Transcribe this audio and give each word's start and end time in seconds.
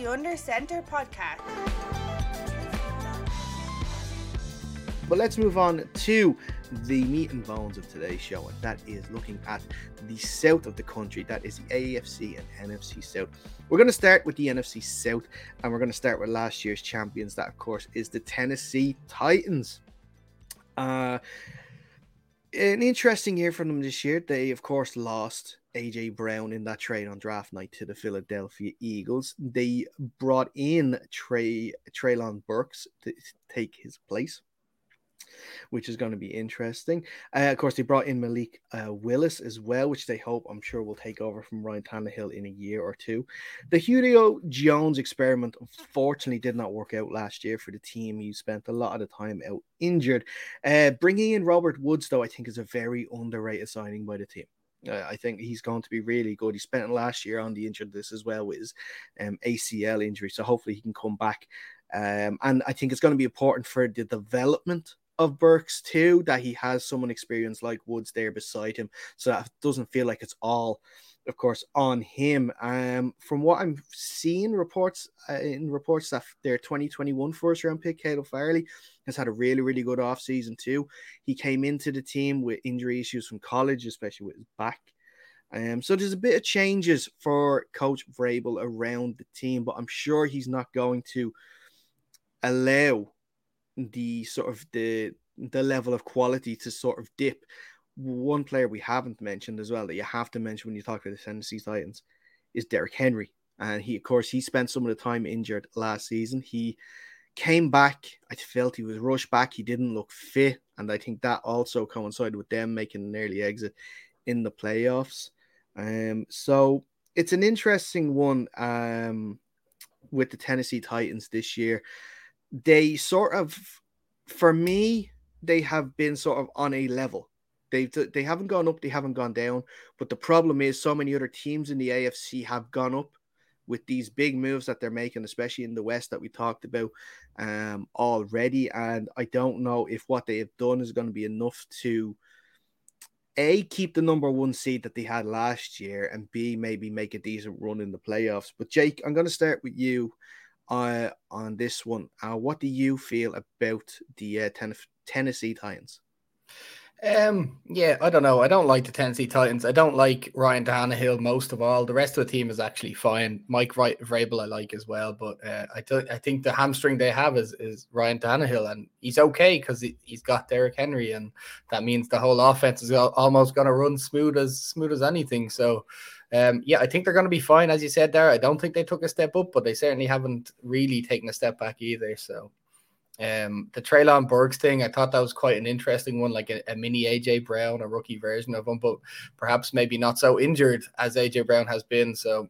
the 0.00 0.10
Under 0.10 0.34
Center 0.34 0.82
podcast. 0.82 1.40
But 5.08 5.18
let's 5.18 5.36
move 5.36 5.58
on 5.58 5.86
to 5.92 6.36
the 6.84 7.04
meat 7.04 7.32
and 7.32 7.44
bones 7.44 7.76
of 7.76 7.86
today's 7.88 8.20
show, 8.20 8.48
and 8.48 8.56
that 8.62 8.78
is 8.86 9.10
looking 9.10 9.38
at 9.46 9.60
the 10.08 10.16
south 10.16 10.66
of 10.66 10.76
the 10.76 10.82
country. 10.82 11.24
That 11.24 11.44
is 11.44 11.58
the 11.58 11.64
AFC 11.74 12.38
and 12.38 12.70
NFC 12.70 13.04
South. 13.04 13.28
We're 13.68 13.76
going 13.76 13.88
to 13.88 13.92
start 13.92 14.24
with 14.24 14.36
the 14.36 14.46
NFC 14.46 14.82
South, 14.82 15.24
and 15.62 15.70
we're 15.70 15.78
going 15.78 15.90
to 15.90 15.96
start 15.96 16.18
with 16.18 16.30
last 16.30 16.64
year's 16.64 16.80
champions. 16.80 17.34
That, 17.34 17.48
of 17.48 17.58
course, 17.58 17.86
is 17.92 18.08
the 18.08 18.20
Tennessee 18.20 18.96
Titans. 19.06 19.80
Uh, 20.78 21.18
an 22.54 22.82
interesting 22.82 23.36
year 23.36 23.52
for 23.52 23.64
them 23.64 23.82
this 23.82 24.02
year. 24.02 24.24
They, 24.26 24.50
of 24.50 24.62
course, 24.62 24.96
lost 24.96 25.58
AJ 25.74 26.16
Brown 26.16 26.52
in 26.52 26.64
that 26.64 26.78
trade 26.78 27.08
on 27.08 27.18
draft 27.18 27.52
night 27.52 27.72
to 27.72 27.86
the 27.86 27.94
Philadelphia 27.94 28.72
Eagles. 28.80 29.34
They 29.38 29.86
brought 30.18 30.50
in 30.54 30.98
Trey 31.10 31.72
Treylon 31.92 32.42
Burks 32.46 32.86
to 33.02 33.12
take 33.48 33.76
his 33.80 33.98
place 34.08 34.40
which 35.70 35.88
is 35.88 35.96
going 35.96 36.10
to 36.10 36.16
be 36.16 36.26
interesting. 36.26 37.04
Uh, 37.34 37.50
of 37.50 37.58
course, 37.58 37.74
they 37.74 37.82
brought 37.82 38.06
in 38.06 38.20
Malik 38.20 38.60
uh, 38.72 38.92
Willis 38.92 39.40
as 39.40 39.60
well, 39.60 39.88
which 39.88 40.06
they 40.06 40.18
hope, 40.18 40.44
I'm 40.48 40.60
sure, 40.60 40.82
will 40.82 40.96
take 40.96 41.20
over 41.20 41.42
from 41.42 41.62
Ryan 41.62 41.82
Tannehill 41.82 42.32
in 42.32 42.46
a 42.46 42.50
year 42.50 42.82
or 42.82 42.94
two. 42.94 43.26
The 43.70 43.78
Julio 43.78 44.40
Jones 44.48 44.98
experiment, 44.98 45.56
unfortunately, 45.60 46.40
did 46.40 46.56
not 46.56 46.72
work 46.72 46.94
out 46.94 47.12
last 47.12 47.44
year 47.44 47.58
for 47.58 47.70
the 47.70 47.78
team. 47.78 48.18
He 48.18 48.32
spent 48.32 48.68
a 48.68 48.72
lot 48.72 48.94
of 48.94 49.00
the 49.00 49.14
time 49.14 49.40
out 49.48 49.62
injured. 49.78 50.24
Uh, 50.64 50.90
bringing 50.92 51.32
in 51.32 51.44
Robert 51.44 51.78
Woods, 51.80 52.08
though, 52.08 52.22
I 52.22 52.28
think 52.28 52.48
is 52.48 52.58
a 52.58 52.64
very 52.64 53.08
underrated 53.12 53.68
signing 53.68 54.04
by 54.04 54.16
the 54.16 54.26
team. 54.26 54.46
Uh, 54.88 55.04
I 55.08 55.16
think 55.16 55.40
he's 55.40 55.60
going 55.60 55.82
to 55.82 55.90
be 55.90 56.00
really 56.00 56.34
good. 56.36 56.54
He 56.54 56.58
spent 56.58 56.90
last 56.90 57.24
year 57.26 57.38
on 57.38 57.52
the 57.52 57.66
injured 57.66 57.94
list 57.94 58.12
as 58.12 58.24
well 58.24 58.46
with 58.46 58.58
his 58.58 58.74
um, 59.20 59.38
ACL 59.46 60.04
injury, 60.04 60.30
so 60.30 60.42
hopefully 60.42 60.74
he 60.74 60.80
can 60.80 60.94
come 60.94 61.16
back. 61.16 61.46
Um, 61.92 62.38
and 62.42 62.62
I 62.66 62.72
think 62.72 62.92
it's 62.92 63.00
going 63.00 63.12
to 63.12 63.18
be 63.18 63.24
important 63.24 63.66
for 63.66 63.88
the 63.88 64.04
development 64.04 64.94
of 65.18 65.38
Burks 65.38 65.82
too 65.82 66.22
that 66.26 66.40
he 66.40 66.54
has 66.54 66.86
someone 66.86 67.10
experienced 67.10 67.62
like 67.62 67.80
Woods 67.84 68.12
there 68.12 68.32
beside 68.32 68.76
him, 68.76 68.88
so 69.16 69.30
that 69.30 69.50
doesn't 69.60 69.92
feel 69.92 70.06
like 70.06 70.22
it's 70.22 70.36
all, 70.40 70.80
of 71.28 71.36
course, 71.36 71.64
on 71.74 72.00
him. 72.00 72.52
Um, 72.60 73.14
from 73.18 73.42
what 73.42 73.60
I'm 73.60 73.76
seeing 73.92 74.52
reports 74.52 75.08
uh, 75.28 75.40
in 75.40 75.70
reports 75.70 76.10
that 76.10 76.24
their 76.42 76.58
2021 76.58 77.32
first 77.32 77.64
round 77.64 77.80
pick 77.80 77.98
Caleb 77.98 78.26
Farley 78.26 78.66
has 79.06 79.16
had 79.16 79.28
a 79.28 79.32
really 79.32 79.60
really 79.60 79.82
good 79.82 80.00
off 80.00 80.20
season 80.20 80.56
too. 80.58 80.88
He 81.24 81.34
came 81.34 81.64
into 81.64 81.92
the 81.92 82.02
team 82.02 82.42
with 82.42 82.60
injury 82.64 83.00
issues 83.00 83.26
from 83.26 83.38
college, 83.40 83.86
especially 83.86 84.26
with 84.26 84.36
his 84.36 84.46
back. 84.58 84.80
Um, 85.52 85.82
so 85.82 85.96
there's 85.96 86.12
a 86.12 86.18
bit 86.18 86.36
of 86.36 86.44
changes 86.44 87.08
for 87.18 87.66
Coach 87.74 88.04
Vrabel 88.12 88.58
around 88.60 89.16
the 89.18 89.26
team, 89.34 89.64
but 89.64 89.74
I'm 89.76 89.88
sure 89.88 90.26
he's 90.26 90.48
not 90.48 90.72
going 90.72 91.02
to 91.12 91.32
allow 92.42 93.12
the 93.76 94.24
sort 94.24 94.48
of 94.48 94.64
the 94.72 95.12
the 95.38 95.62
level 95.62 95.94
of 95.94 96.04
quality 96.04 96.54
to 96.54 96.70
sort 96.70 96.98
of 96.98 97.08
dip. 97.16 97.44
One 98.02 98.44
player 98.44 98.68
we 98.68 98.80
haven't 98.80 99.20
mentioned 99.20 99.60
as 99.60 99.70
well 99.70 99.86
that 99.86 99.94
you 99.94 100.02
have 100.02 100.30
to 100.32 100.38
mention 100.38 100.68
when 100.68 100.76
you 100.76 100.82
talk 100.82 101.04
about 101.04 101.16
the 101.16 101.22
Tennessee 101.22 101.60
Titans 101.60 102.02
is 102.54 102.64
Derrick 102.64 102.94
Henry. 102.94 103.32
And 103.58 103.82
he, 103.82 103.96
of 103.96 104.02
course, 104.02 104.30
he 104.30 104.40
spent 104.40 104.70
some 104.70 104.84
of 104.84 104.88
the 104.88 105.02
time 105.02 105.26
injured 105.26 105.66
last 105.74 106.08
season. 106.08 106.40
He 106.40 106.78
came 107.36 107.70
back. 107.70 108.06
I 108.30 108.34
felt 108.34 108.76
he 108.76 108.82
was 108.82 108.98
rushed 108.98 109.30
back. 109.30 109.52
He 109.52 109.62
didn't 109.62 109.94
look 109.94 110.10
fit. 110.12 110.60
And 110.78 110.90
I 110.90 110.98
think 110.98 111.20
that 111.20 111.42
also 111.44 111.84
coincided 111.84 112.36
with 112.36 112.48
them 112.48 112.74
making 112.74 113.04
an 113.04 113.16
early 113.16 113.42
exit 113.42 113.74
in 114.26 114.42
the 114.42 114.50
playoffs. 114.50 115.30
Um, 115.76 116.24
so 116.30 116.84
it's 117.14 117.32
an 117.32 117.42
interesting 117.42 118.14
one 118.14 118.48
um, 118.56 119.38
with 120.10 120.30
the 120.30 120.36
Tennessee 120.36 120.80
Titans 120.80 121.28
this 121.28 121.56
year 121.56 121.82
they 122.52 122.96
sort 122.96 123.34
of, 123.34 123.56
for 124.26 124.52
me, 124.52 125.10
they 125.42 125.60
have 125.62 125.96
been 125.96 126.16
sort 126.16 126.38
of 126.38 126.48
on 126.56 126.74
a 126.74 126.88
level. 126.88 127.29
They 127.70 127.86
they 127.86 128.22
haven't 128.22 128.48
gone 128.48 128.68
up, 128.68 128.80
they 128.80 128.88
haven't 128.88 129.14
gone 129.14 129.32
down. 129.32 129.62
But 129.98 130.08
the 130.08 130.16
problem 130.16 130.60
is, 130.60 130.80
so 130.80 130.94
many 130.94 131.14
other 131.14 131.28
teams 131.28 131.70
in 131.70 131.78
the 131.78 131.90
AFC 131.90 132.44
have 132.44 132.70
gone 132.70 132.94
up 132.94 133.10
with 133.66 133.86
these 133.86 134.10
big 134.10 134.36
moves 134.36 134.66
that 134.66 134.80
they're 134.80 134.90
making, 134.90 135.24
especially 135.24 135.64
in 135.64 135.74
the 135.74 135.82
West 135.82 136.10
that 136.10 136.20
we 136.20 136.28
talked 136.28 136.64
about 136.64 136.90
um, 137.38 137.86
already. 137.94 138.70
And 138.70 139.08
I 139.16 139.24
don't 139.26 139.60
know 139.60 139.86
if 139.86 140.04
what 140.08 140.26
they 140.26 140.38
have 140.38 140.54
done 140.58 140.80
is 140.80 140.92
going 140.92 141.06
to 141.06 141.12
be 141.12 141.24
enough 141.24 141.64
to 141.82 142.16
a 143.36 143.62
keep 143.62 143.94
the 143.94 144.02
number 144.02 144.30
one 144.30 144.52
seed 144.52 144.82
that 144.82 144.94
they 144.94 145.04
had 145.04 145.24
last 145.24 145.80
year, 145.80 146.10
and 146.12 146.30
b 146.32 146.56
maybe 146.56 146.90
make 146.90 147.14
a 147.14 147.18
decent 147.18 147.56
run 147.60 147.80
in 147.80 147.92
the 147.92 147.98
playoffs. 147.98 148.52
But 148.58 148.68
Jake, 148.68 149.00
I'm 149.06 149.14
going 149.14 149.26
to 149.26 149.32
start 149.32 149.60
with 149.62 149.78
you 149.78 150.12
uh, 150.68 151.10
on 151.30 151.56
this 151.56 151.86
one. 151.86 152.08
Uh, 152.22 152.36
what 152.36 152.60
do 152.60 152.66
you 152.66 152.98
feel 152.98 153.34
about 153.34 153.98
the 154.16 154.42
uh, 154.42 154.50
ten- 154.54 154.74
Tennessee 155.06 155.54
Titans? 155.54 156.00
Um, 157.02 157.58
yeah, 157.66 157.96
I 158.02 158.10
don't 158.10 158.22
know. 158.22 158.42
I 158.42 158.48
don't 158.48 158.66
like 158.66 158.84
the 158.84 158.92
Tennessee 158.92 159.26
Titans. 159.26 159.64
I 159.64 159.72
don't 159.72 159.96
like 159.96 160.30
Ryan 160.34 160.66
Tannehill 160.66 161.18
most 161.18 161.50
of 161.52 161.62
all. 161.62 161.86
The 161.86 161.94
rest 161.94 162.18
of 162.18 162.26
the 162.26 162.30
team 162.30 162.50
is 162.50 162.60
actually 162.60 162.92
fine. 162.92 163.42
Mike 163.48 163.72
Vrabel 163.72 164.42
I 164.42 164.44
like 164.44 164.74
as 164.74 164.86
well, 164.86 165.14
but 165.14 165.42
uh, 165.46 165.66
I. 165.74 165.82
I 166.10 166.18
think 166.18 166.42
the 166.42 166.52
hamstring 166.52 166.98
they 166.98 167.10
have 167.10 167.38
is 167.38 167.54
is 167.54 167.86
Ryan 167.90 168.18
Tannehill, 168.18 168.70
and 168.70 168.86
he's 169.00 169.18
okay 169.18 169.58
because 169.58 169.80
he, 169.80 169.96
he's 170.02 170.22
got 170.22 170.48
Derrick 170.48 170.74
Henry, 170.76 171.12
and 171.12 171.32
that 171.70 171.84
means 171.84 172.08
the 172.08 172.18
whole 172.18 172.38
offense 172.38 172.82
is 172.82 172.92
almost 172.92 173.54
going 173.54 173.66
to 173.66 173.72
run 173.72 173.96
smooth 173.96 174.36
as 174.36 174.60
smooth 174.60 174.92
as 174.92 175.00
anything. 175.02 175.48
So, 175.48 175.86
um, 176.34 176.60
yeah, 176.66 176.80
I 176.80 176.86
think 176.86 177.04
they're 177.04 177.14
going 177.14 177.24
to 177.24 177.30
be 177.30 177.40
fine, 177.40 177.70
as 177.70 177.82
you 177.82 177.88
said 177.88 178.12
there. 178.12 178.28
I 178.28 178.36
don't 178.36 178.60
think 178.60 178.74
they 178.74 178.84
took 178.84 179.02
a 179.02 179.08
step 179.08 179.34
up, 179.36 179.52
but 179.52 179.64
they 179.64 179.74
certainly 179.74 180.06
haven't 180.06 180.52
really 180.62 181.00
taken 181.00 181.30
a 181.30 181.32
step 181.32 181.58
back 181.58 181.76
either. 181.80 182.14
So, 182.16 182.50
um, 183.20 183.68
the 183.74 183.82
Treylon 183.82 184.26
Burks 184.26 184.56
thing, 184.56 184.82
I 184.82 184.88
thought 184.88 185.12
that 185.12 185.20
was 185.20 185.34
quite 185.34 185.58
an 185.58 185.66
interesting 185.66 186.20
one, 186.20 186.32
like 186.32 186.48
a, 186.48 186.62
a, 186.70 186.74
mini 186.74 187.04
AJ 187.04 187.44
Brown, 187.44 187.82
a 187.82 187.86
rookie 187.86 188.18
version 188.18 188.54
of 188.54 188.66
him, 188.66 188.78
but 188.78 188.96
perhaps 189.36 189.74
maybe 189.74 189.98
not 189.98 190.18
so 190.18 190.40
injured 190.40 190.82
as 190.98 191.16
AJ 191.16 191.46
Brown 191.46 191.66
has 191.66 191.82
been. 191.82 192.16
So 192.16 192.48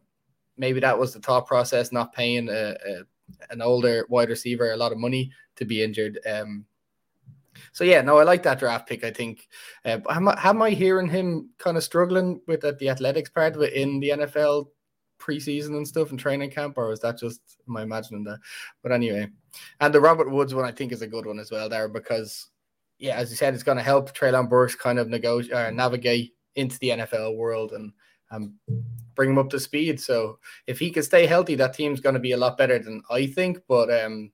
maybe 0.57 0.79
that 0.79 0.97
was 0.97 1.13
the 1.13 1.19
thought 1.19 1.45
process, 1.45 1.91
not 1.91 2.13
paying 2.13 2.47
a, 2.47 2.77
a, 2.87 3.03
an 3.49 3.61
older 3.61 4.05
wide 4.07 4.29
receiver 4.29 4.71
a 4.71 4.77
lot 4.77 4.93
of 4.93 4.97
money 4.97 5.31
to 5.57 5.65
be 5.65 5.83
injured. 5.83 6.19
Um, 6.25 6.65
so 7.73 7.83
yeah, 7.83 8.01
no, 8.01 8.17
I 8.17 8.23
like 8.23 8.43
that 8.43 8.59
draft 8.59 8.87
pick. 8.87 9.03
I 9.03 9.11
think. 9.11 9.49
Uh, 9.83 9.99
am, 10.09 10.29
I, 10.29 10.39
am 10.41 10.61
I 10.61 10.69
hearing 10.69 11.09
him 11.09 11.49
kind 11.57 11.75
of 11.75 11.83
struggling 11.83 12.41
with 12.47 12.61
the, 12.61 12.73
the 12.73 12.89
athletics 12.89 13.29
part 13.29 13.57
of 13.57 13.61
it 13.61 13.73
in 13.73 13.99
the 13.99 14.09
NFL 14.09 14.67
preseason 15.21 15.77
and 15.77 15.87
stuff 15.87 16.09
and 16.09 16.19
training 16.19 16.51
camp, 16.51 16.77
or 16.77 16.91
is 16.91 16.99
that 17.01 17.19
just 17.19 17.41
I 17.75 17.83
imagining 17.83 18.23
that? 18.25 18.39
But 18.81 18.91
anyway, 18.91 19.29
and 19.79 19.93
the 19.93 20.01
Robert 20.01 20.31
Woods 20.31 20.53
one 20.53 20.65
I 20.65 20.71
think 20.71 20.91
is 20.91 21.01
a 21.01 21.07
good 21.07 21.25
one 21.25 21.39
as 21.39 21.51
well 21.51 21.69
there 21.69 21.87
because 21.87 22.47
yeah, 23.01 23.15
as 23.15 23.31
you 23.31 23.35
said, 23.35 23.53
it's 23.53 23.63
going 23.63 23.77
to 23.77 23.83
help 23.83 24.13
Treylon 24.13 24.47
Burks 24.47 24.75
kind 24.75 24.99
of 24.99 25.09
negotiate 25.09 25.57
or 25.57 25.71
navigate 25.71 26.33
into 26.55 26.77
the 26.79 26.89
NFL 26.89 27.35
world 27.35 27.71
and 27.71 27.91
um, 28.29 28.53
bring 29.15 29.31
him 29.31 29.39
up 29.39 29.49
to 29.49 29.59
speed. 29.59 29.99
So 29.99 30.37
if 30.67 30.79
he 30.79 30.91
can 30.91 31.03
stay 31.03 31.25
healthy, 31.25 31.55
that 31.55 31.73
team's 31.73 31.99
going 31.99 32.13
to 32.13 32.19
be 32.19 32.33
a 32.33 32.37
lot 32.37 32.57
better 32.57 32.77
than 32.77 33.01
I 33.09 33.25
think. 33.25 33.59
But 33.67 33.91
um, 33.91 34.31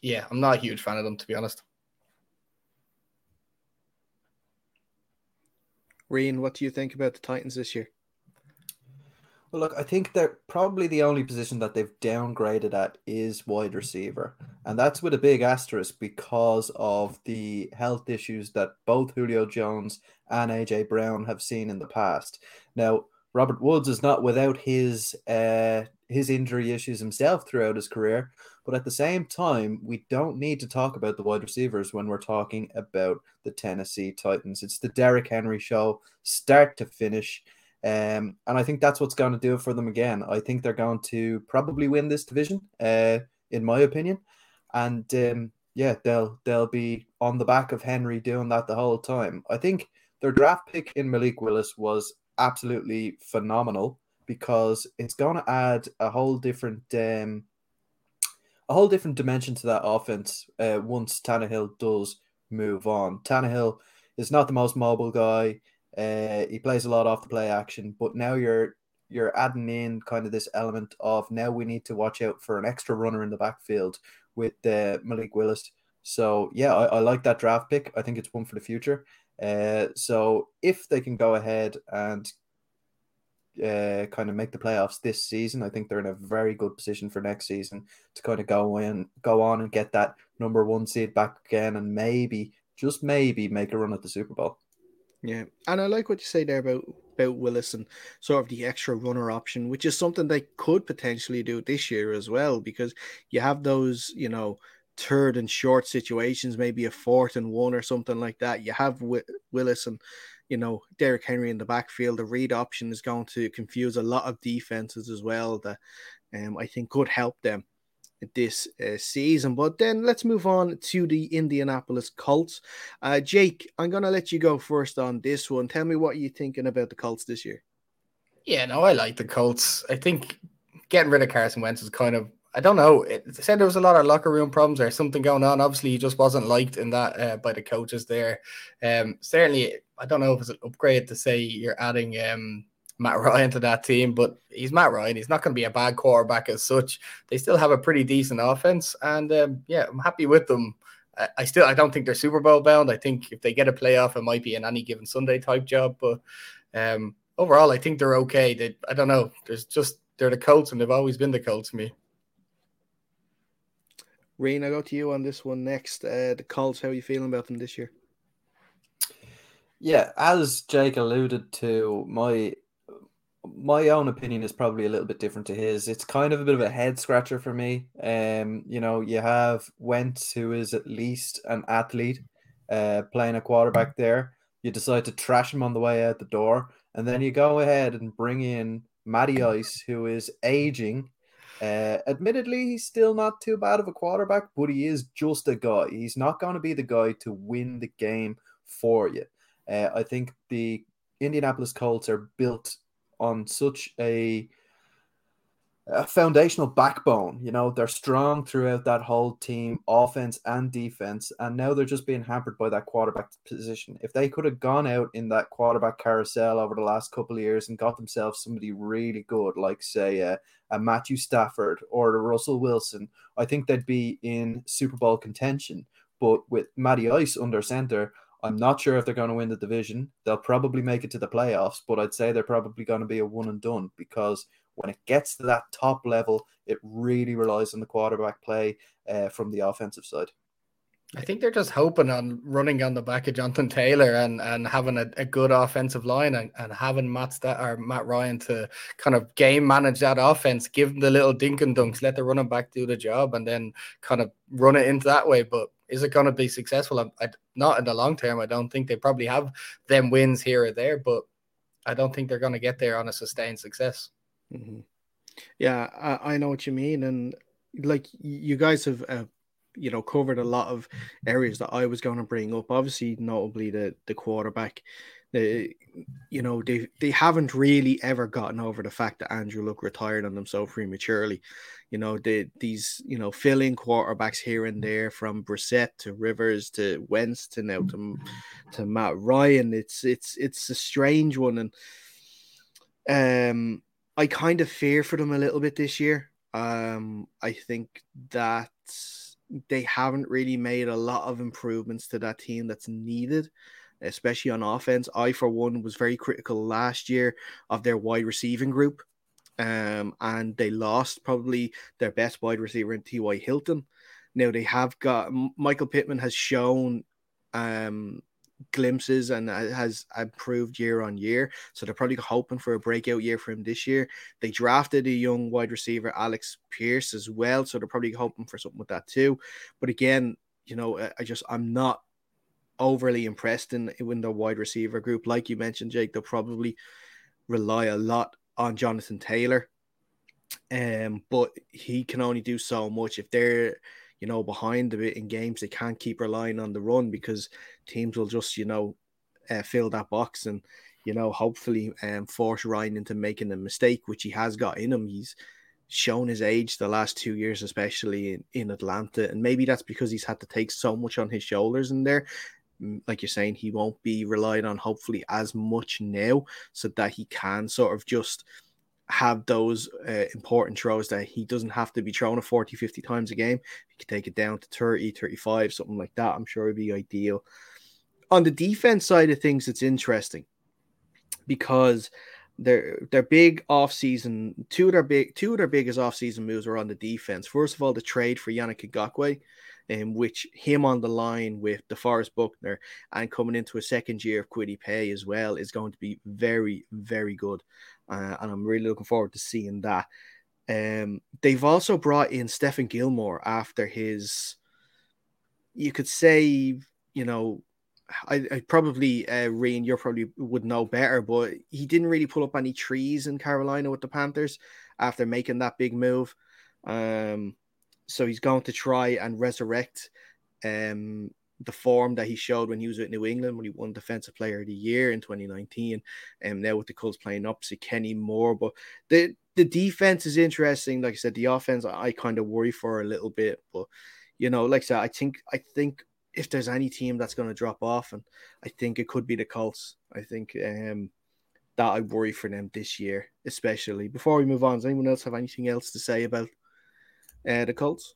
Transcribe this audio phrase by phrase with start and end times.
[0.00, 1.62] yeah, I'm not a huge fan of them to be honest.
[6.10, 7.90] Rian, what do you think about the Titans this year?
[9.52, 13.74] Well, look, I think they're probably the only position that they've downgraded at is wide
[13.74, 14.36] receiver.
[14.64, 20.00] And that's with a big asterisk because of the health issues that both Julio Jones
[20.30, 22.42] and AJ Brown have seen in the past.
[22.74, 28.30] Now, Robert Woods is not without his uh, his injury issues himself throughout his career,
[28.64, 32.06] but at the same time, we don't need to talk about the wide receivers when
[32.06, 34.62] we're talking about the Tennessee Titans.
[34.62, 37.44] It's the Derrick Henry show, start to finish.
[37.86, 40.24] Um, and I think that's what's going to do it for them again.
[40.28, 43.20] I think they're going to probably win this division, uh,
[43.52, 44.18] in my opinion.
[44.74, 48.98] And um, yeah, they'll they'll be on the back of Henry doing that the whole
[48.98, 49.44] time.
[49.48, 49.88] I think
[50.20, 56.10] their draft pick in Malik Willis was absolutely phenomenal because it's going to add a
[56.10, 57.44] whole different um,
[58.68, 62.16] a whole different dimension to that offense uh, once Tannehill does
[62.50, 63.20] move on.
[63.20, 63.78] Tannehill
[64.16, 65.60] is not the most mobile guy.
[65.96, 68.76] Uh, he plays a lot off the play action, but now you're
[69.08, 72.58] you're adding in kind of this element of now we need to watch out for
[72.58, 73.98] an extra runner in the backfield
[74.34, 75.70] with uh, Malik Willis.
[76.02, 77.92] So yeah, I, I like that draft pick.
[77.96, 79.04] I think it's one for the future.
[79.40, 82.30] Uh, so if they can go ahead and
[83.62, 86.76] uh, kind of make the playoffs this season, I think they're in a very good
[86.76, 90.64] position for next season to kind of go in, go on and get that number
[90.64, 94.58] one seed back again, and maybe just maybe make a run at the Super Bowl.
[95.26, 96.84] Yeah, and I like what you say there about
[97.18, 97.86] about Willis and
[98.20, 102.12] sort of the extra runner option, which is something they could potentially do this year
[102.12, 102.94] as well, because
[103.30, 104.56] you have those, you know,
[104.96, 108.62] third and short situations, maybe a fourth and one or something like that.
[108.64, 109.02] You have
[109.50, 110.00] Willis and
[110.48, 112.18] you know Derrick Henry in the backfield.
[112.18, 115.58] The read option is going to confuse a lot of defenses as well.
[115.58, 115.78] That
[116.36, 117.64] um, I think could help them
[118.34, 119.54] this uh, season.
[119.54, 122.60] But then let's move on to the Indianapolis Colts.
[123.02, 125.68] Uh, Jake, I'm going to let you go first on this one.
[125.68, 127.62] Tell me what you're thinking about the Colts this year.
[128.44, 129.84] Yeah, no, I like the Colts.
[129.90, 130.38] I think
[130.88, 133.02] getting rid of Carson Wentz is kind of I don't know.
[133.02, 135.60] It said there was a lot of locker room problems or something going on.
[135.60, 138.40] Obviously, he just wasn't liked in that uh, by the coaches there.
[138.82, 142.64] Um, certainly, I don't know if it's an upgrade to say you're adding um,
[142.98, 145.16] Matt Ryan to that team, but he's Matt Ryan.
[145.16, 147.00] He's not going to be a bad quarterback as such.
[147.28, 150.74] They still have a pretty decent offense, and um, yeah, I'm happy with them.
[151.16, 152.90] I, I still I don't think they're Super Bowl bound.
[152.90, 155.64] I think if they get a playoff, it might be an any given Sunday type
[155.64, 156.20] job, but
[156.74, 158.54] um, overall, I think they're okay.
[158.54, 159.30] They I don't know.
[159.46, 161.92] There's just they're the Colts, and they've always been the Colts to me.
[164.38, 166.04] Rain, I go to you on this one next.
[166.04, 167.90] Uh, the Colts, how are you feeling about them this year?
[169.80, 172.52] Yeah, as Jake alluded to, my
[173.56, 175.88] my own opinion is probably a little bit different to his.
[175.88, 177.86] It's kind of a bit of a head scratcher for me.
[178.02, 182.20] Um, you know, you have Wentz, who is at least an athlete,
[182.70, 184.32] uh, playing a quarterback there.
[184.62, 187.60] You decide to trash him on the way out the door, and then you go
[187.60, 191.10] ahead and bring in Matty Ice, who is aging
[191.60, 195.56] uh, admittedly, he's still not too bad of a quarterback, but he is just a
[195.56, 195.88] guy.
[195.90, 199.24] He's not going to be the guy to win the game for you.
[199.70, 200.84] Uh, I think the
[201.20, 202.76] Indianapolis Colts are built
[203.18, 204.48] on such a
[205.88, 207.38] a foundational backbone.
[207.40, 211.30] You know, they're strong throughout that whole team, offense and defense.
[211.38, 213.96] And now they're just being hampered by that quarterback position.
[214.02, 217.42] If they could have gone out in that quarterback carousel over the last couple of
[217.42, 220.40] years and got themselves somebody really good, like, say, a,
[220.72, 225.86] a Matthew Stafford or a Russell Wilson, I think they'd be in Super Bowl contention.
[226.18, 229.56] But with Matty Ice under center, I'm not sure if they're going to win the
[229.56, 230.10] division.
[230.24, 233.18] They'll probably make it to the playoffs, but I'd say they're probably going to be
[233.18, 237.74] a one and done because when it gets to that top level, it really relies
[237.74, 238.76] on the quarterback play
[239.08, 240.30] uh, from the offensive side.
[241.16, 244.68] I think they're just hoping on running on the back of Jonathan Taylor and, and
[244.68, 248.68] having a, a good offensive line and, and having Matt Stat or Matt Ryan to
[248.98, 252.22] kind of game manage that offense, give them the little dink and dunks, let the
[252.22, 253.72] running back do the job, and then
[254.02, 255.42] kind of run it into that way.
[255.42, 257.00] But is it going to be successful?
[257.00, 258.38] I, I, not in the long term.
[258.38, 259.52] I don't think they probably have
[259.88, 261.22] them wins here or there, but
[261.86, 264.10] I don't think they're going to get there on a sustained success.
[264.52, 264.80] Mm-hmm.
[265.58, 267.34] Yeah, I, I, know what you mean, and
[267.82, 269.24] like you guys have, uh,
[269.76, 270.88] you know, covered a lot of
[271.26, 272.70] areas that I was going to bring up.
[272.70, 274.82] Obviously, notably the the quarterback.
[275.32, 275.74] The,
[276.30, 280.24] you know, they they haven't really ever gotten over the fact that Andrew Luck retired
[280.24, 281.40] on them so prematurely.
[281.90, 286.70] You know, the these you know filling quarterbacks here and there from Brissett to Rivers
[286.70, 288.18] to Wentz to now to
[288.72, 289.74] to Matt Ryan.
[289.74, 291.72] It's it's it's a strange one, and
[293.08, 293.82] um
[294.16, 296.30] I kind of fear for them a little bit this year.
[296.54, 298.70] Um, I think that
[299.68, 303.50] they haven't really made a lot of improvements to that team that's needed,
[304.00, 305.08] especially on offense.
[305.14, 307.36] I, for one, was very critical last year
[307.70, 309.02] of their wide receiving group.
[309.58, 313.36] Um, and they lost probably their best wide receiver in T.Y.
[313.36, 313.86] Hilton.
[314.34, 317.04] Now they have got Michael Pittman has shown
[317.54, 318.22] um
[318.72, 321.50] glimpses and has improved year on year.
[321.72, 324.08] So they're probably hoping for a breakout year for him this year.
[324.40, 327.64] They drafted a young wide receiver, Alec Pierce, as well.
[327.66, 329.38] So they're probably hoping for something with that too.
[329.80, 332.02] But again, you know, I just I'm not
[332.78, 335.26] overly impressed in in the wide receiver group.
[335.26, 336.76] Like you mentioned, Jake, they'll probably
[337.48, 339.68] rely a lot on Jonathan Taylor.
[340.70, 343.76] Um, but he can only do so much if they're
[344.20, 345.60] you know, behind a bit in games.
[345.60, 347.48] They can't keep relying on the run because
[347.86, 348.96] teams will just, you know,
[349.50, 350.62] uh, fill that box and,
[351.04, 354.92] you know, hopefully um, force Ryan into making a mistake, which he has got in
[354.92, 355.06] him.
[355.06, 355.36] He's
[355.88, 359.30] shown his age the last two years, especially in, in Atlanta.
[359.30, 362.26] And maybe that's because he's had to take so much on his shoulders in there.
[362.82, 367.12] Mm, like you're saying, he won't be relied on hopefully as much now so that
[367.12, 368.44] he can sort of just
[369.08, 373.30] have those uh, important throws that he doesn't have to be thrown 40, 50 times
[373.30, 373.60] a game.
[373.88, 376.34] He could take it down to 30, 35, something like that.
[376.34, 377.44] I'm sure it'd be ideal.
[378.30, 380.44] On the defense side of things, it's interesting
[381.46, 382.10] because
[382.58, 386.78] their their big offseason, two of their big two of their biggest offseason moves were
[386.78, 387.46] on the defense.
[387.46, 389.38] First of all, the trade for Yannick Ngakoue,
[389.88, 392.80] in which him on the line with DeForest Buckner
[393.12, 396.18] and coming into a second year of Kwity Paye as well is going to be
[396.24, 397.62] very, very good.
[398.08, 400.06] Uh, and I'm really looking forward to seeing that.
[400.68, 404.56] Um, they've also brought in Stephon Gilmore after his,
[405.74, 406.78] you could say,
[407.14, 407.62] you know,
[408.28, 412.44] I, I probably uh Reen, you probably would know better, but he didn't really pull
[412.44, 414.58] up any trees in Carolina with the Panthers
[414.98, 416.34] after making that big move.
[416.86, 417.56] Um,
[418.06, 420.10] so he's going to try and resurrect
[420.64, 423.92] um the form that he showed when he was with New England when he won
[423.92, 426.02] Defensive Player of the Year in 2019,
[426.42, 428.54] and now with the Colts playing opposite Kenny Moore.
[428.54, 428.72] But
[429.08, 431.00] the the defense is interesting.
[431.00, 433.86] Like I said, the offense I, I kind of worry for a little bit, but
[434.38, 437.48] you know, like I said, I think I think if there's any team that's going
[437.48, 438.22] to drop off, and
[438.64, 439.96] I think it could be the Colts.
[440.12, 441.10] I think um,
[441.76, 444.08] that I worry for them this year, especially.
[444.08, 446.48] Before we move on, does anyone else have anything else to say about
[447.48, 448.14] uh, the Colts?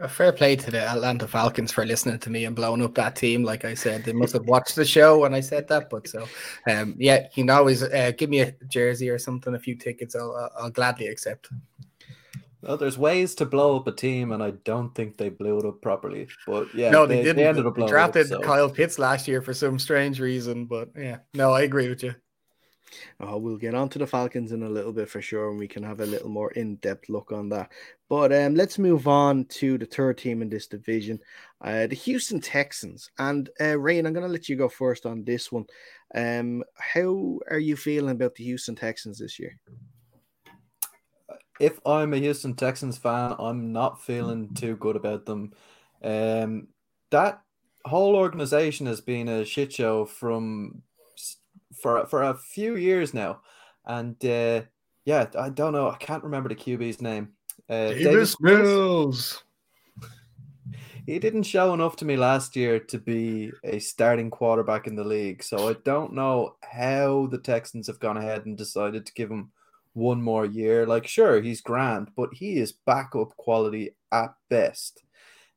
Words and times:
A 0.00 0.08
fair 0.08 0.32
play 0.32 0.54
to 0.54 0.70
the 0.70 0.80
Atlanta 0.80 1.26
Falcons 1.26 1.72
for 1.72 1.84
listening 1.84 2.20
to 2.20 2.30
me 2.30 2.44
and 2.44 2.54
blowing 2.54 2.84
up 2.84 2.94
that 2.94 3.16
team. 3.16 3.42
Like 3.42 3.64
I 3.64 3.74
said, 3.74 4.04
they 4.04 4.12
must 4.12 4.32
have 4.32 4.46
watched 4.46 4.76
the 4.76 4.84
show 4.84 5.18
when 5.18 5.34
I 5.34 5.40
said 5.40 5.66
that. 5.68 5.90
But 5.90 6.06
so, 6.06 6.28
um, 6.70 6.94
yeah, 6.98 7.22
you 7.34 7.42
can 7.42 7.50
always 7.50 7.82
uh, 7.82 8.12
give 8.16 8.30
me 8.30 8.40
a 8.40 8.54
jersey 8.68 9.10
or 9.10 9.18
something, 9.18 9.54
a 9.56 9.58
few 9.58 9.76
tickets. 9.76 10.14
I'll, 10.14 10.50
I'll 10.56 10.70
gladly 10.70 11.08
accept. 11.08 11.48
Well, 12.62 12.76
there's 12.76 12.98
ways 12.98 13.34
to 13.36 13.44
blow 13.44 13.76
up 13.76 13.86
a 13.86 13.92
team, 13.92 14.32
and 14.32 14.42
I 14.42 14.50
don't 14.50 14.94
think 14.94 15.16
they 15.16 15.30
blew 15.30 15.58
it 15.58 15.64
up 15.64 15.80
properly. 15.80 16.28
But 16.46 16.72
yeah, 16.74 16.90
no, 16.90 17.06
they, 17.06 17.16
they 17.16 17.22
didn't. 17.22 17.36
They 17.36 17.46
ended 17.46 17.66
up 17.66 17.74
they 17.74 17.86
drafted 17.86 18.32
up, 18.32 18.42
so. 18.42 18.46
Kyle 18.46 18.70
Pitts 18.70 18.98
last 18.98 19.26
year 19.26 19.42
for 19.42 19.54
some 19.54 19.78
strange 19.78 20.20
reason. 20.20 20.66
But 20.66 20.90
yeah, 20.96 21.18
no, 21.34 21.52
I 21.52 21.62
agree 21.62 21.88
with 21.88 22.02
you. 22.02 22.14
Oh, 23.20 23.38
we'll 23.38 23.56
get 23.56 23.74
on 23.74 23.88
to 23.90 23.98
the 23.98 24.06
Falcons 24.06 24.52
in 24.52 24.62
a 24.62 24.68
little 24.68 24.92
bit 24.92 25.08
for 25.08 25.20
sure, 25.20 25.50
and 25.50 25.58
we 25.58 25.68
can 25.68 25.82
have 25.82 26.00
a 26.00 26.06
little 26.06 26.28
more 26.28 26.50
in-depth 26.52 27.08
look 27.08 27.32
on 27.32 27.48
that. 27.50 27.70
But 28.08 28.32
um, 28.32 28.54
let's 28.54 28.78
move 28.78 29.08
on 29.08 29.44
to 29.46 29.78
the 29.78 29.86
third 29.86 30.18
team 30.18 30.42
in 30.42 30.48
this 30.48 30.66
division, 30.66 31.18
uh, 31.60 31.86
the 31.86 31.94
Houston 31.94 32.40
Texans. 32.40 33.10
And 33.18 33.50
uh, 33.60 33.78
Rain, 33.78 34.06
I'm 34.06 34.12
going 34.12 34.26
to 34.26 34.32
let 34.32 34.48
you 34.48 34.56
go 34.56 34.68
first 34.68 35.06
on 35.06 35.24
this 35.24 35.52
one. 35.52 35.66
Um, 36.14 36.64
how 36.78 37.38
are 37.50 37.58
you 37.58 37.76
feeling 37.76 38.12
about 38.12 38.34
the 38.34 38.44
Houston 38.44 38.74
Texans 38.74 39.18
this 39.18 39.38
year? 39.38 39.58
if 41.60 41.80
I'm 41.84 42.14
a 42.14 42.18
Houston 42.18 42.54
Texans 42.54 42.98
fan, 42.98 43.34
I'm 43.38 43.72
not 43.72 44.02
feeling 44.02 44.54
too 44.54 44.76
good 44.76 44.96
about 44.96 45.26
them. 45.26 45.52
Um, 46.02 46.68
that 47.10 47.42
whole 47.84 48.16
organization 48.16 48.86
has 48.86 49.00
been 49.00 49.28
a 49.28 49.44
shit 49.44 49.72
show 49.72 50.04
from 50.04 50.82
for 51.80 52.06
for 52.06 52.22
a 52.22 52.34
few 52.34 52.76
years 52.76 53.14
now, 53.14 53.40
and 53.84 54.16
uh, 54.24 54.62
yeah, 55.04 55.26
I 55.38 55.48
don't 55.50 55.72
know. 55.72 55.90
I 55.90 55.96
can't 55.96 56.24
remember 56.24 56.48
the 56.48 56.54
QB's 56.54 57.00
name. 57.00 57.30
Uh, 57.68 57.88
Davis, 57.88 58.04
Davis 58.04 58.40
Mills. 58.40 59.44
He 61.06 61.18
didn't 61.18 61.44
show 61.44 61.72
enough 61.72 61.96
to 61.96 62.04
me 62.04 62.16
last 62.16 62.54
year 62.54 62.78
to 62.78 62.98
be 62.98 63.50
a 63.64 63.78
starting 63.78 64.30
quarterback 64.30 64.86
in 64.86 64.94
the 64.94 65.04
league, 65.04 65.42
so 65.42 65.70
I 65.70 65.76
don't 65.84 66.12
know 66.12 66.56
how 66.62 67.28
the 67.30 67.38
Texans 67.38 67.86
have 67.86 67.98
gone 67.98 68.18
ahead 68.18 68.44
and 68.44 68.58
decided 68.58 69.06
to 69.06 69.14
give 69.14 69.30
him 69.30 69.50
one 69.94 70.20
more 70.20 70.44
year. 70.44 70.86
Like, 70.86 71.06
sure, 71.06 71.40
he's 71.40 71.62
grand, 71.62 72.10
but 72.14 72.34
he 72.34 72.58
is 72.58 72.72
backup 72.72 73.34
quality 73.38 73.96
at 74.12 74.34
best. 74.50 75.02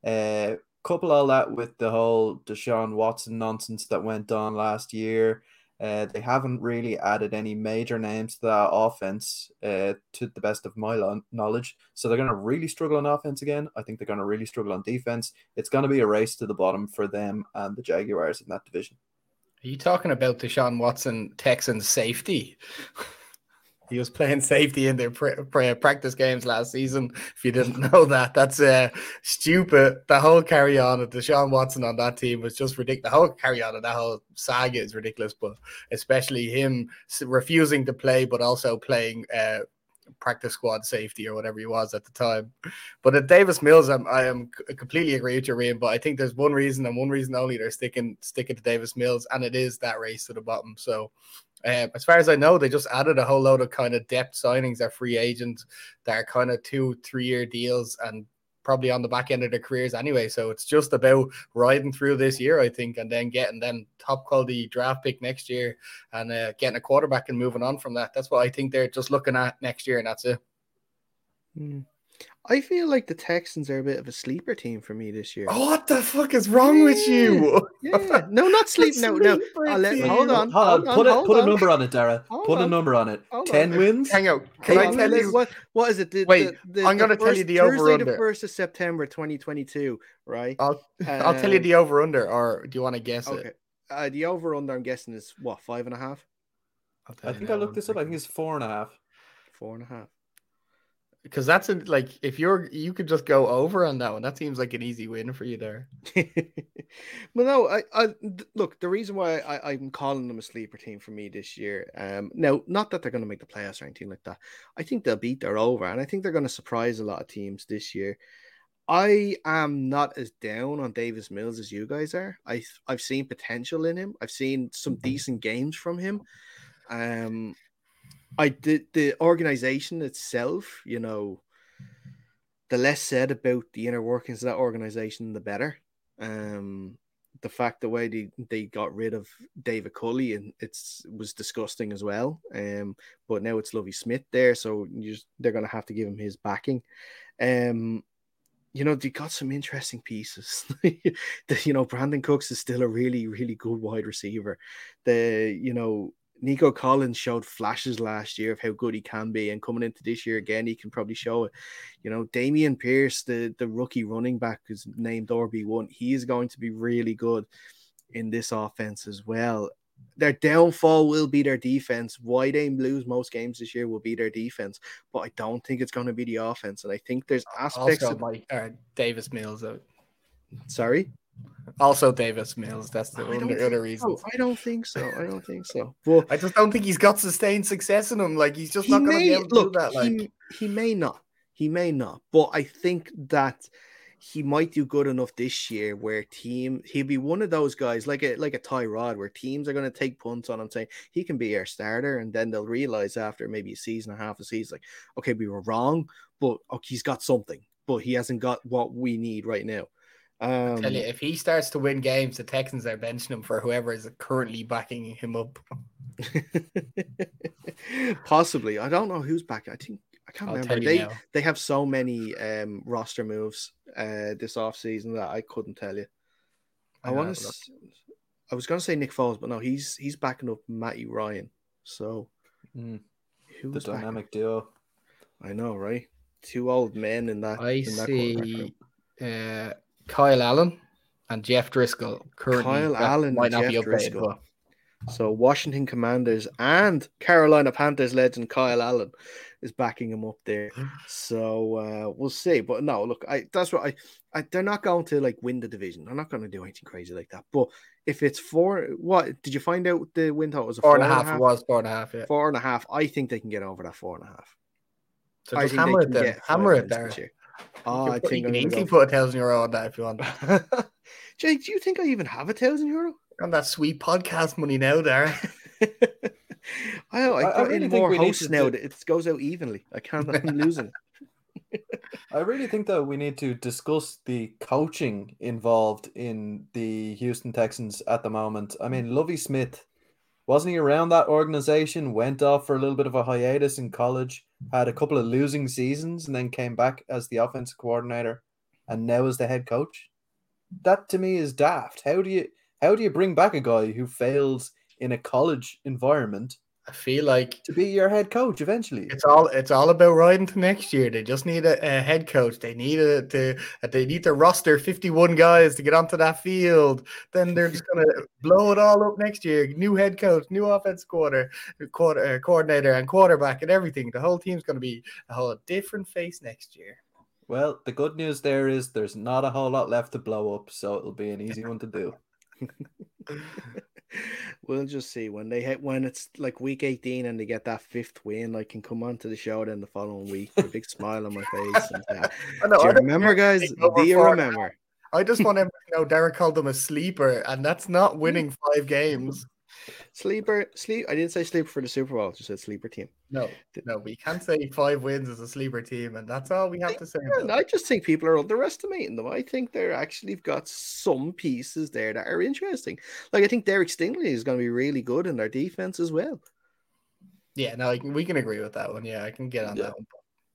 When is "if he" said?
211.02-211.36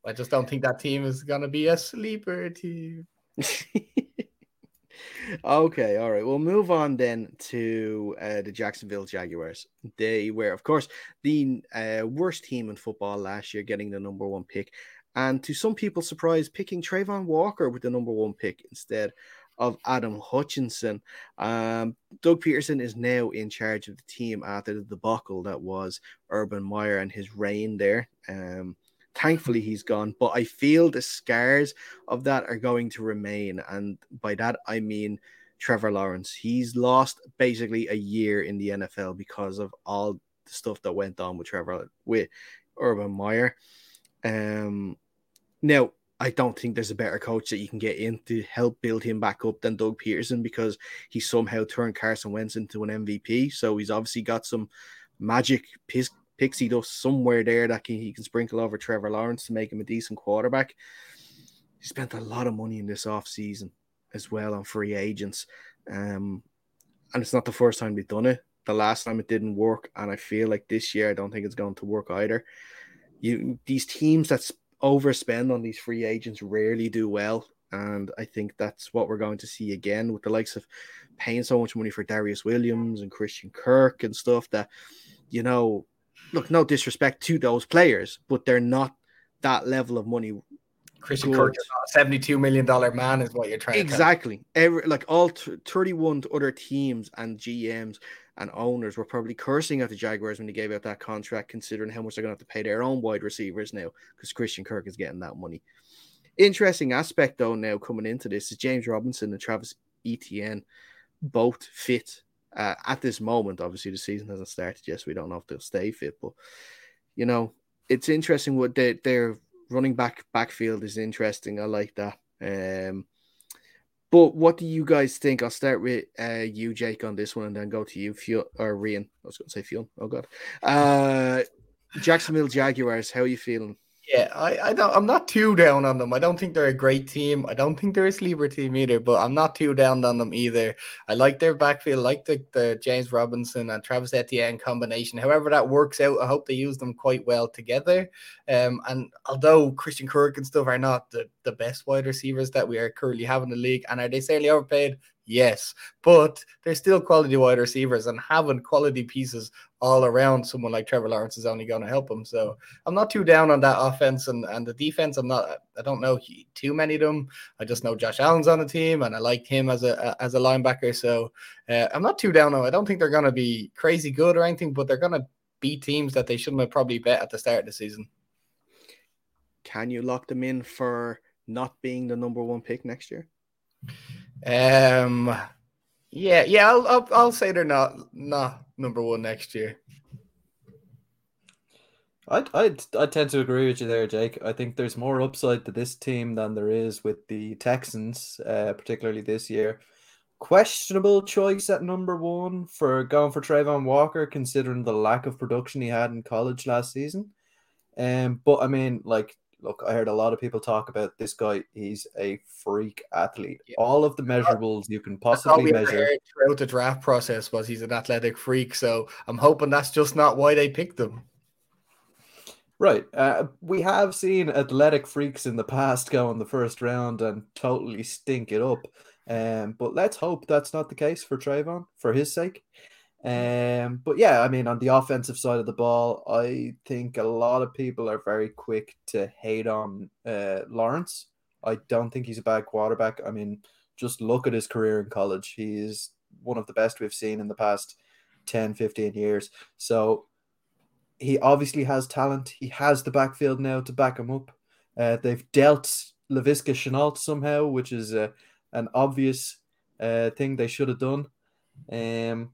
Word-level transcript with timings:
I 0.06 0.12
just 0.12 0.30
don't 0.30 0.48
think 0.48 0.62
that 0.62 0.78
team 0.78 1.04
is 1.04 1.24
going 1.24 1.40
to 1.40 1.48
be 1.48 1.68
a 1.68 1.76
sleeper 1.76 2.50
team. 2.50 3.06
okay, 5.44 5.96
all 5.96 6.10
right. 6.10 6.24
We'll 6.24 6.38
move 6.38 6.70
on 6.70 6.96
then 6.96 7.28
to 7.38 8.16
uh, 8.20 8.42
the 8.42 8.52
Jacksonville 8.52 9.04
Jaguars. 9.04 9.66
They 9.96 10.30
were, 10.30 10.52
of 10.52 10.62
course, 10.62 10.88
the 11.22 11.62
uh, 11.74 12.02
worst 12.06 12.44
team 12.44 12.70
in 12.70 12.76
football 12.76 13.18
last 13.18 13.54
year, 13.54 13.62
getting 13.62 13.90
the 13.90 14.00
number 14.00 14.26
one 14.26 14.44
pick, 14.44 14.72
and 15.14 15.42
to 15.44 15.54
some 15.54 15.74
people's 15.74 16.08
surprise, 16.08 16.48
picking 16.48 16.82
Travon 16.82 17.24
Walker 17.24 17.70
with 17.70 17.82
the 17.82 17.90
number 17.90 18.12
one 18.12 18.34
pick 18.34 18.64
instead 18.70 19.12
of 19.58 19.78
Aidan 19.86 20.20
Hutchinson. 20.22 21.00
Um, 21.38 21.96
Doug 22.22 22.42
Pederson 22.42 22.80
is 22.80 22.96
now 22.96 23.30
in 23.30 23.48
charge 23.48 23.88
of 23.88 23.96
the 23.96 24.02
team 24.06 24.42
after 24.46 24.74
the 24.74 24.82
debacle 24.82 25.42
that 25.44 25.60
was 25.60 26.00
Urban 26.30 26.62
Meyer 26.62 26.98
and 26.98 27.10
his 27.10 27.34
reign 27.34 27.76
there. 27.76 28.08
Um, 28.28 28.76
thankfully, 29.16 29.60
he's 29.60 29.82
gone, 29.82 30.14
but 30.20 30.32
I 30.34 30.44
feel 30.44 30.90
the 30.90 31.02
scars 31.02 31.74
of 32.08 32.24
that 32.24 32.44
are 32.44 32.56
going 32.56 32.90
to 32.90 33.02
remain. 33.02 33.60
And 33.68 33.98
by 34.20 34.34
that, 34.36 34.60
I 34.66 34.80
mean 34.80 35.18
Trevor 35.58 35.92
Lawrence. 35.92 36.32
He's 36.34 36.76
lost 36.76 37.20
basically 37.38 37.88
a 37.88 37.94
year 37.94 38.42
in 38.42 38.58
the 38.58 38.70
NFL 38.70 39.16
because 39.16 39.58
of 39.58 39.74
all 39.84 40.14
the 40.14 40.20
stuff 40.46 40.82
that 40.82 40.92
went 40.92 41.18
on 41.20 41.38
with 41.38 41.48
Trevor, 41.48 41.88
with 42.04 42.28
Urban 42.78 43.10
Meyer. 43.10 43.56
Um, 44.24 44.96
now, 45.62 45.92
I 46.18 46.30
don't 46.30 46.58
think 46.58 46.74
there's 46.74 46.90
a 46.90 46.94
better 46.94 47.18
coach 47.18 47.50
that 47.50 47.58
you 47.58 47.68
can 47.68 47.78
get 47.78 47.96
in 47.96 48.20
to 48.26 48.42
help 48.50 48.80
build 48.80 49.02
him 49.02 49.20
back 49.20 49.44
up 49.44 49.60
than 49.60 49.76
Doug 49.76 50.00
Pederson 50.00 50.42
because 50.42 50.78
he 51.10 51.20
somehow 51.20 51.64
turned 51.64 51.94
Carson 51.94 52.32
Wentz 52.32 52.56
into 52.56 52.84
an 52.84 53.04
MVP. 53.04 53.52
So 53.52 53.76
he's 53.76 53.90
obviously 53.90 54.22
got 54.22 54.46
some 54.46 54.70
magic 55.18 55.64
pixie 56.38 56.68
dust 56.68 57.00
somewhere 57.00 57.42
there 57.44 57.68
that 57.68 57.84
can, 57.84 57.96
he 57.96 58.12
can 58.12 58.24
sprinkle 58.24 58.60
over 58.60 58.78
Trevor 58.78 59.10
Lawrence 59.10 59.46
to 59.46 59.52
make 59.52 59.72
him 59.72 59.80
a 59.80 59.84
decent 59.84 60.18
quarterback. 60.18 60.74
He 61.78 61.86
spent 61.86 62.14
a 62.14 62.20
lot 62.20 62.46
of 62.46 62.54
money 62.54 62.78
in 62.78 62.86
this 62.86 63.04
offseason 63.04 63.70
as 64.14 64.30
well 64.30 64.54
on 64.54 64.64
free 64.64 64.94
agents. 64.94 65.46
Um, 65.90 66.42
and 67.14 67.22
it's 67.22 67.32
not 67.32 67.44
the 67.44 67.52
first 67.52 67.78
time 67.78 67.94
they've 67.94 68.08
done 68.08 68.26
it. 68.26 68.40
The 68.64 68.74
last 68.74 69.04
time 69.04 69.20
it 69.20 69.28
didn't 69.28 69.54
work, 69.54 69.90
and 69.94 70.10
I 70.10 70.16
feel 70.16 70.48
like 70.48 70.66
this 70.68 70.94
year 70.94 71.08
I 71.08 71.14
don't 71.14 71.30
think 71.30 71.46
it's 71.46 71.54
going 71.54 71.76
to 71.76 71.84
work 71.84 72.10
either. 72.10 72.44
You 73.20 73.58
these 73.64 73.86
teams 73.86 74.28
that 74.28 74.50
overspend 74.82 75.54
on 75.54 75.62
these 75.62 75.78
free 75.78 76.04
agents 76.04 76.42
rarely 76.42 76.88
do 76.88 77.08
well, 77.08 77.46
and 77.70 78.10
I 78.18 78.24
think 78.24 78.54
that's 78.58 78.92
what 78.92 79.08
we're 79.08 79.18
going 79.18 79.38
to 79.38 79.46
see 79.46 79.72
again 79.72 80.12
with 80.12 80.22
the 80.22 80.30
likes 80.30 80.56
of 80.56 80.66
paying 81.16 81.44
so 81.44 81.60
much 81.60 81.76
money 81.76 81.90
for 81.90 82.04
Darious 82.04 82.44
Williams 82.44 83.02
and 83.02 83.10
Christian 83.10 83.50
Kirk 83.50 84.02
and 84.02 84.14
stuff 84.14 84.50
that 84.50 84.68
you 85.30 85.44
know. 85.44 85.86
Look, 86.32 86.50
no 86.50 86.64
disrespect 86.64 87.22
to 87.24 87.38
those 87.38 87.64
players, 87.64 88.18
but 88.28 88.44
they're 88.44 88.60
not 88.60 88.94
that 89.42 89.66
level 89.66 89.98
of 89.98 90.06
money 90.06 90.32
Christian 91.06 91.32
Kirk 91.32 91.54
is 91.56 91.68
not 91.68 91.84
a 91.86 91.92
seventy-two 91.92 92.36
million 92.36 92.66
dollar 92.66 92.90
man, 92.90 93.22
is 93.22 93.32
what 93.32 93.48
you're 93.48 93.58
trying. 93.58 93.76
To 93.76 93.80
exactly. 93.80 94.40
Every 94.56 94.82
like 94.82 95.04
all 95.06 95.30
t- 95.30 95.56
thirty-one 95.64 96.24
other 96.34 96.50
teams 96.50 97.10
and 97.16 97.38
GMs 97.38 97.98
and 98.38 98.50
owners 98.52 98.96
were 98.96 99.04
probably 99.04 99.32
cursing 99.32 99.80
at 99.82 99.88
the 99.88 99.94
Jaguars 99.94 100.38
when 100.38 100.48
they 100.48 100.52
gave 100.52 100.72
out 100.72 100.82
that 100.82 100.98
contract, 100.98 101.48
considering 101.48 101.90
how 101.90 102.02
much 102.02 102.16
they're 102.16 102.22
going 102.22 102.34
to 102.34 102.40
have 102.40 102.46
to 102.46 102.52
pay 102.52 102.64
their 102.64 102.82
own 102.82 103.00
wide 103.00 103.22
receivers 103.22 103.72
now 103.72 103.88
because 104.16 104.32
Christian 104.32 104.64
Kirk 104.64 104.88
is 104.88 104.96
getting 104.96 105.20
that 105.20 105.36
money. 105.36 105.62
Interesting 106.36 106.92
aspect 106.92 107.38
though 107.38 107.54
now 107.54 107.78
coming 107.78 108.04
into 108.04 108.28
this 108.28 108.50
is 108.50 108.58
James 108.58 108.88
Robinson 108.88 109.30
and 109.30 109.40
Travis 109.40 109.76
Etienne 110.04 110.64
both 111.22 111.62
fit 111.64 112.22
uh, 112.56 112.74
at 112.86 113.00
this 113.00 113.20
moment. 113.20 113.60
Obviously, 113.60 113.90
the 113.90 113.98
season 113.98 114.28
hasn't 114.28 114.48
started 114.48 114.82
yet, 114.86 115.00
so 115.00 115.04
we 115.06 115.14
don't 115.14 115.28
know 115.28 115.36
if 115.36 115.46
they'll 115.46 115.60
stay 115.60 115.92
fit. 115.92 116.14
But 116.20 116.32
you 117.14 117.26
know, 117.26 117.52
it's 117.88 118.08
interesting 118.08 118.56
what 118.56 118.74
they, 118.74 118.98
they're 119.04 119.38
running 119.70 119.94
back 119.94 120.24
backfield 120.32 120.84
is 120.84 120.98
interesting. 120.98 121.60
I 121.60 121.64
like 121.64 121.94
that. 121.96 122.18
Um, 122.40 123.04
but 124.10 124.34
what 124.34 124.56
do 124.56 124.66
you 124.66 124.84
guys 124.84 125.18
think? 125.18 125.42
I'll 125.42 125.50
start 125.50 125.82
with 125.82 126.04
uh, 126.18 126.44
you, 126.50 126.74
Jake, 126.74 127.04
on 127.04 127.16
this 127.16 127.34
one, 127.34 127.46
and 127.46 127.56
then 127.56 127.68
go 127.68 127.84
to 127.84 127.98
you, 127.98 128.14
Fio 128.14 128.44
or 128.56 128.76
Rian. 128.76 129.04
I 129.04 129.26
was 129.26 129.38
going 129.38 129.48
to 129.48 129.52
say 129.52 129.62
Fionn. 129.62 129.88
Oh 130.00 130.06
God, 130.06 130.26
uh, 130.62 131.42
Jacksonville 132.00 132.48
Jaguars. 132.48 133.10
How 133.10 133.22
are 133.22 133.26
you 133.26 133.36
feeling? 133.36 133.76
I, 134.34 134.68
I 134.68 134.72
don't 134.72 134.94
I'm 134.94 135.06
not 135.06 135.28
too 135.28 135.54
down 135.56 135.84
on 135.84 135.98
them. 135.98 136.12
I 136.12 136.18
don't 136.18 136.38
think 136.38 136.54
they're 136.54 136.66
a 136.66 136.74
great 136.74 137.06
team. 137.08 137.46
I 137.48 137.54
don't 137.54 137.78
think 137.78 137.94
they're 137.94 138.06
a 138.06 138.12
sleeper 138.12 138.48
team 138.48 138.76
either, 138.76 139.00
but 139.00 139.20
I'm 139.20 139.34
not 139.34 139.54
too 139.54 139.74
down 139.74 140.04
on 140.04 140.18
them 140.18 140.32
either. 140.34 140.74
I 141.08 141.14
like 141.14 141.38
their 141.38 141.54
backfield, 141.54 142.00
I 142.00 142.02
like 142.02 142.24
the, 142.24 142.44
the 142.52 142.78
James 142.82 143.12
Robinson 143.12 143.70
and 143.70 143.82
Travis 143.82 144.14
Etienne 144.14 144.58
combination. 144.58 145.18
However, 145.18 145.50
that 145.50 145.68
works 145.68 146.00
out, 146.00 146.20
I 146.20 146.26
hope 146.26 146.46
they 146.46 146.54
use 146.54 146.78
them 146.78 146.94
quite 146.94 147.26
well 147.26 147.48
together. 147.48 148.10
Um, 148.48 148.80
and 148.88 149.12
although 149.26 149.72
Christian 149.72 150.06
Kirk 150.06 150.36
and 150.36 150.46
stuff 150.46 150.66
are 150.66 150.78
not 150.78 151.10
the, 151.10 151.28
the 151.44 151.52
best 151.52 151.86
wide 151.86 152.06
receivers 152.06 152.50
that 152.52 152.66
we 152.66 152.78
are 152.78 152.90
currently 152.90 153.24
having 153.24 153.50
in 153.50 153.50
the 153.50 153.62
league, 153.62 153.84
and 153.88 154.00
are 154.00 154.08
they 154.08 154.20
certainly 154.20 154.50
overpaid? 154.50 154.98
Yes, 155.28 155.74
but 156.02 156.44
they're 156.62 156.76
still 156.76 157.00
quality 157.00 157.36
wide 157.36 157.58
receivers, 157.58 158.06
and 158.06 158.18
having 158.20 158.60
quality 158.60 159.02
pieces 159.02 159.50
all 159.80 160.04
around 160.04 160.44
someone 160.44 160.70
like 160.70 160.86
Trevor 160.86 161.08
Lawrence 161.08 161.36
is 161.36 161.46
only 161.46 161.66
going 161.66 161.82
to 161.82 161.88
help 161.88 162.08
them. 162.08 162.24
So 162.24 162.56
I'm 162.86 162.94
not 162.94 163.10
too 163.10 163.24
down 163.24 163.50
on 163.50 163.58
that 163.60 163.76
offense 163.78 164.28
and, 164.28 164.44
and 164.44 164.64
the 164.64 164.72
defense. 164.74 165.16
I'm 165.16 165.26
not. 165.26 165.58
I 165.76 165.82
don't 165.82 166.00
know 166.00 166.20
too 166.54 166.72
many 166.74 166.94
of 166.94 167.00
them. 167.00 167.26
I 167.58 167.64
just 167.64 167.82
know 167.82 167.96
Josh 167.96 168.20
Allen's 168.20 168.46
on 168.46 168.60
the 168.60 168.68
team, 168.68 169.02
and 169.02 169.16
I 169.16 169.18
like 169.18 169.48
him 169.48 169.68
as 169.68 169.82
a 169.82 170.16
as 170.22 170.34
a 170.34 170.38
linebacker. 170.38 170.94
So 170.94 171.32
uh, 171.68 171.88
I'm 171.92 172.02
not 172.02 172.20
too 172.20 172.30
down 172.30 172.54
on. 172.54 172.64
I 172.64 172.70
don't 172.70 172.86
think 172.86 173.00
they're 173.00 173.10
going 173.10 173.24
to 173.24 173.32
be 173.32 173.72
crazy 173.74 174.12
good 174.12 174.36
or 174.36 174.44
anything, 174.44 174.72
but 174.72 174.86
they're 174.86 174.96
going 174.96 175.20
to 175.20 175.26
beat 175.58 175.82
teams 175.82 176.12
that 176.14 176.28
they 176.28 176.36
shouldn't 176.36 176.60
have 176.60 176.70
probably 176.70 177.00
bet 177.00 177.20
at 177.20 177.30
the 177.30 177.38
start 177.38 177.60
of 177.60 177.66
the 177.66 177.72
season. 177.72 178.08
Can 179.64 179.90
you 179.90 180.02
lock 180.02 180.28
them 180.28 180.44
in 180.44 180.62
for 180.62 181.20
not 181.48 181.74
being 181.82 182.06
the 182.06 182.14
number 182.14 182.44
one 182.44 182.60
pick 182.60 182.84
next 182.84 183.10
year? 183.10 183.26
Um, 184.44 185.34
yeah, 186.10 186.44
yeah, 186.44 186.68
I'll, 186.70 186.86
I'll, 186.86 187.08
I'll 187.12 187.32
say 187.32 187.52
they're 187.52 187.64
not 187.64 187.94
not 188.12 188.64
number 188.76 189.02
one 189.02 189.22
next 189.22 189.54
year. 189.54 189.78
I'd, 192.28 192.50
I'd, 192.54 192.82
I 192.98 193.06
tend 193.06 193.30
to 193.30 193.40
agree 193.40 193.68
with 193.68 193.80
you 193.80 193.86
there, 193.86 194.06
Jake. 194.06 194.38
I 194.44 194.52
think 194.52 194.74
there's 194.74 194.96
more 194.96 195.22
upside 195.22 195.64
to 195.64 195.72
this 195.72 195.94
team 195.94 196.34
than 196.34 196.54
there 196.54 196.70
is 196.70 197.04
with 197.04 197.26
the 197.28 197.54
Texans, 197.54 198.40
uh, 198.44 198.72
particularly 198.72 199.20
this 199.20 199.48
year. 199.48 199.80
Questionable 200.40 201.22
choice 201.22 201.70
at 201.70 201.82
number 201.82 202.16
one 202.16 202.66
for 202.66 203.04
going 203.04 203.30
for 203.30 203.40
Travon 203.40 203.84
Walker, 203.84 204.26
considering 204.26 204.82
the 204.82 204.92
lack 204.92 205.26
of 205.26 205.38
production 205.38 205.80
he 205.80 205.88
had 205.88 206.10
in 206.10 206.22
college 206.24 206.66
last 206.66 206.92
season. 206.92 207.30
Um, 207.96 208.40
but 208.44 208.56
I 208.56 208.66
mean, 208.66 209.02
like 209.04 209.36
look, 209.62 209.82
I 209.86 209.92
heard 209.92 210.08
a 210.08 210.12
lot 210.12 210.32
of 210.32 210.40
people 210.40 210.60
talk 210.60 210.88
about 210.88 211.16
this 211.18 211.32
guy. 211.32 211.62
He's 211.72 212.06
a 212.18 212.40
freak 212.46 213.02
athlete. 213.12 213.60
Yeah. 213.66 213.76
All 213.78 214.04
of 214.04 214.16
the 214.16 214.22
measurables 214.22 214.88
you 214.88 215.00
can 215.00 215.18
possibly 215.18 215.72
measure 215.72 216.08
throughout 216.24 216.58
the 216.58 216.66
draft 216.66 217.02
process 217.02 217.52
was 217.52 217.66
he's 217.66 217.82
an 217.82 217.92
athletic 217.92 218.36
freak. 218.36 218.74
So 218.74 219.08
I'm 219.26 219.38
hoping 219.38 219.70
that's 219.70 219.90
just 219.90 220.16
not 220.16 220.36
why 220.36 220.54
they 220.54 220.68
picked 220.68 221.00
him. 221.00 221.22
Right. 222.78 223.06
Uh, 223.14 223.46
we 223.62 223.80
have 223.82 224.14
seen 224.14 224.50
athletic 224.50 225.06
freaks 225.06 225.46
in 225.46 225.56
the 225.56 225.64
past 225.64 226.10
go 226.10 226.30
in 226.30 226.38
the 226.38 226.44
first 226.44 226.82
round 226.82 227.22
and 227.22 227.42
totally 227.54 228.02
stink 228.02 228.52
it 228.52 228.60
up. 228.60 228.86
Um, 229.28 229.72
but 229.78 229.94
let's 229.94 230.16
hope 230.16 230.46
that's 230.46 230.72
not 230.72 230.88
the 230.88 230.94
case 230.94 231.24
for 231.24 231.36
Travon 231.38 231.86
for 231.96 232.12
his 232.12 232.32
sake. 232.32 232.62
Um, 233.26 234.00
but 234.04 234.18
yeah, 234.18 234.40
I 234.40 234.48
mean, 234.48 234.68
on 234.68 234.78
the 234.78 234.88
offensive 234.88 235.36
side 235.36 235.58
of 235.58 235.66
the 235.66 235.72
ball, 235.72 236.22
I 236.28 236.74
think 236.86 237.18
a 237.18 237.24
lot 237.24 237.60
of 237.60 237.74
people 237.74 238.08
are 238.08 238.22
very 238.24 238.50
quick 238.50 238.96
to 239.08 239.26
hate 239.40 239.66
on 239.66 240.08
uh, 240.24 240.60
Lawrence. 240.70 241.26
I 241.64 241.78
don't 241.88 242.10
think 242.10 242.26
he's 242.26 242.38
a 242.38 242.42
bad 242.42 242.66
quarterback. 242.66 243.20
I 243.26 243.32
mean, 243.32 243.62
just 243.96 244.20
look 244.20 244.46
at 244.46 244.52
his 244.52 244.68
career 244.68 245.00
in 245.00 245.10
college. 245.10 245.54
He 245.56 245.74
is 245.74 246.10
one 246.44 246.56
of 246.56 246.66
the 246.66 246.72
best 246.72 247.00
we've 247.00 247.12
seen 247.12 247.40
in 247.40 247.48
the 247.48 247.54
past 247.56 247.96
10, 248.46 248.74
15 248.74 249.14
years. 249.14 249.50
So 249.76 250.26
he 251.18 251.36
obviously 251.40 251.82
has 251.82 252.06
talent. 252.06 252.54
He 252.60 252.68
has 252.68 253.02
the 253.02 253.10
backfield 253.10 253.58
now 253.58 253.80
to 253.80 253.92
back 253.92 254.20
him 254.20 254.30
up. 254.30 254.52
Uh, 254.96 255.16
they've 255.16 255.50
dealt 255.50 256.12
Laviska 256.30 256.74
Shenault 256.74 257.18
somehow, 257.18 257.66
which 257.66 257.90
is 257.90 258.14
uh, 258.14 258.28
an 258.72 258.88
obvious 258.94 259.56
uh, 259.98 260.30
thing 260.30 260.54
they 260.54 260.68
should 260.68 260.88
have 260.88 261.00
done. 261.00 261.26
Um, 261.90 262.52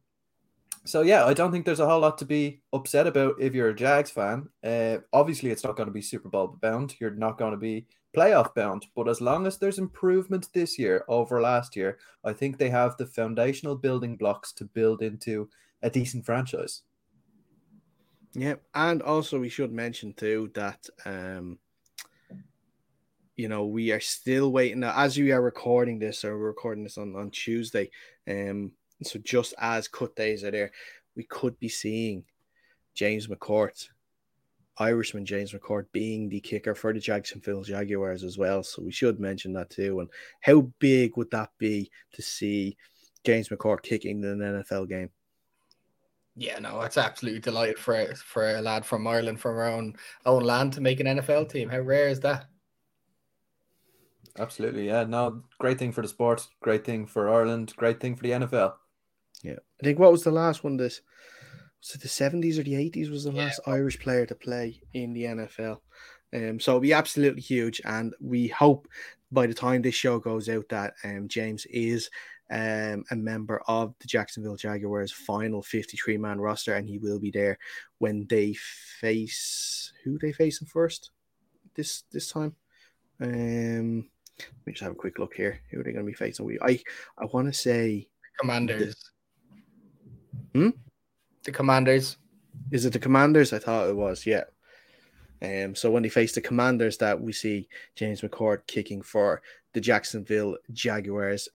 so 0.84 1.02
yeah, 1.02 1.24
I 1.24 1.34
don't 1.34 1.52
think 1.52 1.64
there's 1.64 1.80
a 1.80 1.88
whole 1.88 2.00
lot 2.00 2.18
to 2.18 2.24
be 2.24 2.60
upset 2.72 3.06
about 3.06 3.40
if 3.40 3.54
you're 3.54 3.68
a 3.68 3.74
Jags 3.74 4.10
fan. 4.10 4.48
Uh, 4.64 4.98
obviously, 5.12 5.50
it's 5.50 5.64
not 5.64 5.76
going 5.76 5.86
to 5.86 5.92
be 5.92 6.02
Super 6.02 6.28
Bowl 6.28 6.58
bound. 6.60 6.96
You're 6.98 7.14
not 7.14 7.38
going 7.38 7.52
to 7.52 7.58
be 7.58 7.86
playoff 8.16 8.54
bound. 8.54 8.86
But 8.94 9.08
as 9.08 9.20
long 9.20 9.46
as 9.46 9.58
there's 9.58 9.78
improvement 9.78 10.48
this 10.52 10.78
year 10.78 11.04
over 11.08 11.40
last 11.40 11.76
year, 11.76 11.98
I 12.24 12.32
think 12.32 12.58
they 12.58 12.70
have 12.70 12.96
the 12.96 13.06
foundational 13.06 13.76
building 13.76 14.16
blocks 14.16 14.52
to 14.54 14.64
build 14.64 15.02
into 15.02 15.48
a 15.82 15.90
decent 15.90 16.26
franchise. 16.26 16.82
Yeah, 18.34 18.54
and 18.74 19.02
also 19.02 19.38
we 19.38 19.50
should 19.50 19.72
mention 19.72 20.14
too 20.14 20.50
that 20.54 20.88
um, 21.04 21.58
you 23.36 23.48
know 23.48 23.66
we 23.66 23.92
are 23.92 24.00
still 24.00 24.50
waiting 24.50 24.80
Now, 24.80 24.94
as 24.96 25.18
we 25.18 25.32
are 25.32 25.42
recording 25.42 25.98
this, 25.98 26.24
or 26.24 26.38
we're 26.38 26.46
recording 26.46 26.82
this 26.82 26.98
on 26.98 27.14
on 27.14 27.30
Tuesday. 27.30 27.90
Um, 28.26 28.72
so 29.06 29.18
just 29.20 29.54
as 29.58 29.88
cut 29.88 30.14
days 30.16 30.44
are 30.44 30.50
there, 30.50 30.72
we 31.16 31.24
could 31.24 31.58
be 31.58 31.68
seeing 31.68 32.24
James 32.94 33.26
McCourt, 33.26 33.88
Irishman 34.78 35.26
James 35.26 35.52
McCourt, 35.52 35.86
being 35.92 36.28
the 36.28 36.40
kicker 36.40 36.74
for 36.74 36.92
the 36.92 37.00
Jacksonville 37.00 37.62
Jaguars 37.62 38.24
as 38.24 38.38
well. 38.38 38.62
So 38.62 38.82
we 38.82 38.92
should 38.92 39.20
mention 39.20 39.52
that 39.54 39.70
too. 39.70 40.00
And 40.00 40.08
how 40.40 40.62
big 40.78 41.16
would 41.16 41.30
that 41.30 41.50
be 41.58 41.90
to 42.14 42.22
see 42.22 42.76
James 43.24 43.48
McCourt 43.48 43.82
kicking 43.82 44.22
in 44.22 44.42
an 44.42 44.62
NFL 44.62 44.88
game? 44.88 45.10
Yeah, 46.34 46.58
no, 46.58 46.80
it's 46.80 46.96
absolutely 46.96 47.40
delighted 47.40 47.78
for 47.78 48.14
for 48.14 48.56
a 48.56 48.62
lad 48.62 48.86
from 48.86 49.06
Ireland, 49.06 49.38
from 49.40 49.56
our 49.56 49.68
own 49.68 49.94
own 50.24 50.42
land, 50.42 50.72
to 50.74 50.80
make 50.80 50.98
an 51.00 51.06
NFL 51.06 51.50
team. 51.50 51.68
How 51.68 51.80
rare 51.80 52.08
is 52.08 52.20
that? 52.20 52.46
Absolutely, 54.38 54.86
yeah. 54.86 55.04
No, 55.04 55.42
great 55.58 55.78
thing 55.78 55.92
for 55.92 56.00
the 56.00 56.08
sport, 56.08 56.48
great 56.62 56.86
thing 56.86 57.06
for 57.06 57.28
Ireland, 57.28 57.74
great 57.76 58.00
thing 58.00 58.16
for 58.16 58.22
the 58.22 58.30
NFL. 58.30 58.74
Yeah, 59.82 59.86
I 59.86 59.90
think 59.90 59.98
what 59.98 60.12
was 60.12 60.24
the 60.24 60.30
last 60.30 60.64
one? 60.64 60.76
This 60.76 61.00
was 61.80 61.96
it 61.96 62.00
the 62.00 62.08
seventies 62.08 62.58
or 62.58 62.62
the 62.62 62.76
eighties? 62.76 63.10
Was 63.10 63.24
the 63.24 63.32
last. 63.32 63.60
Irish 63.66 63.98
player 63.98 64.24
to 64.26 64.34
play 64.34 64.80
in 64.94 65.12
the 65.12 65.24
NFL? 65.24 65.78
Um, 66.34 66.60
so 66.60 66.72
it'll 66.72 66.80
be 66.80 66.92
absolutely 66.92 67.42
huge, 67.42 67.80
and 67.84 68.14
we 68.20 68.48
hope 68.48 68.88
by 69.30 69.46
the 69.46 69.54
time 69.54 69.82
this 69.82 69.94
show 69.94 70.18
goes 70.18 70.48
out 70.48 70.68
that 70.68 70.94
um, 71.04 71.28
James 71.28 71.66
is 71.66 72.08
um, 72.50 73.04
a 73.10 73.16
member 73.16 73.62
of 73.66 73.94
the 74.00 74.06
Jacksonville 74.06 74.56
Jaguars 74.56 75.10
final 75.10 75.62
53 75.62 76.16
man 76.18 76.40
roster, 76.40 76.74
and 76.74 76.88
he 76.88 76.98
will 76.98 77.18
be 77.18 77.30
there 77.30 77.58
when 77.98 78.26
they 78.28 78.54
face 78.54 79.92
who 80.04 80.18
they 80.18 80.32
facing 80.32 80.68
first 80.68 81.10
this 81.74 82.04
this 82.12 82.30
time. 82.30 82.54
Um, 83.20 84.08
let 84.38 84.66
me 84.66 84.72
just 84.72 84.82
have 84.82 84.92
a 84.92 84.96
quick 84.96 85.18
look 85.18 85.34
here. 85.34 85.60
Who 85.70 85.80
are 85.80 85.82
they 85.82 85.92
going 85.92 86.04
to 86.04 86.10
be 86.10 86.14
facing? 86.14 86.46
We 86.46 86.58
I 86.60 86.80
I 87.18 87.24
want 87.32 87.48
to 87.48 87.52
say 87.52 88.08
Commanders. 88.38 89.11
Hmm? 90.54 90.70
The 91.44 91.52
Commanders. 91.52 92.16
Is 92.70 92.84
it 92.84 92.92
the 92.92 92.98
Commanders? 92.98 93.52
I 93.52 93.58
thought 93.58 93.88
it 93.88 93.96
was, 93.96 94.26
yeah. 94.26 94.44
Um, 95.42 95.74
so 95.74 95.90
when 95.90 96.02
they 96.02 96.08
face 96.08 96.34
the 96.34 96.40
Commanders, 96.40 96.98
that 96.98 97.20
we 97.20 97.32
see 97.32 97.68
James 97.96 98.20
McCourt 98.20 98.66
kicking 98.66 99.02
for 99.02 99.42
the 99.72 99.80
Jacksonville 99.80 100.56
Jaguars. 100.72 101.48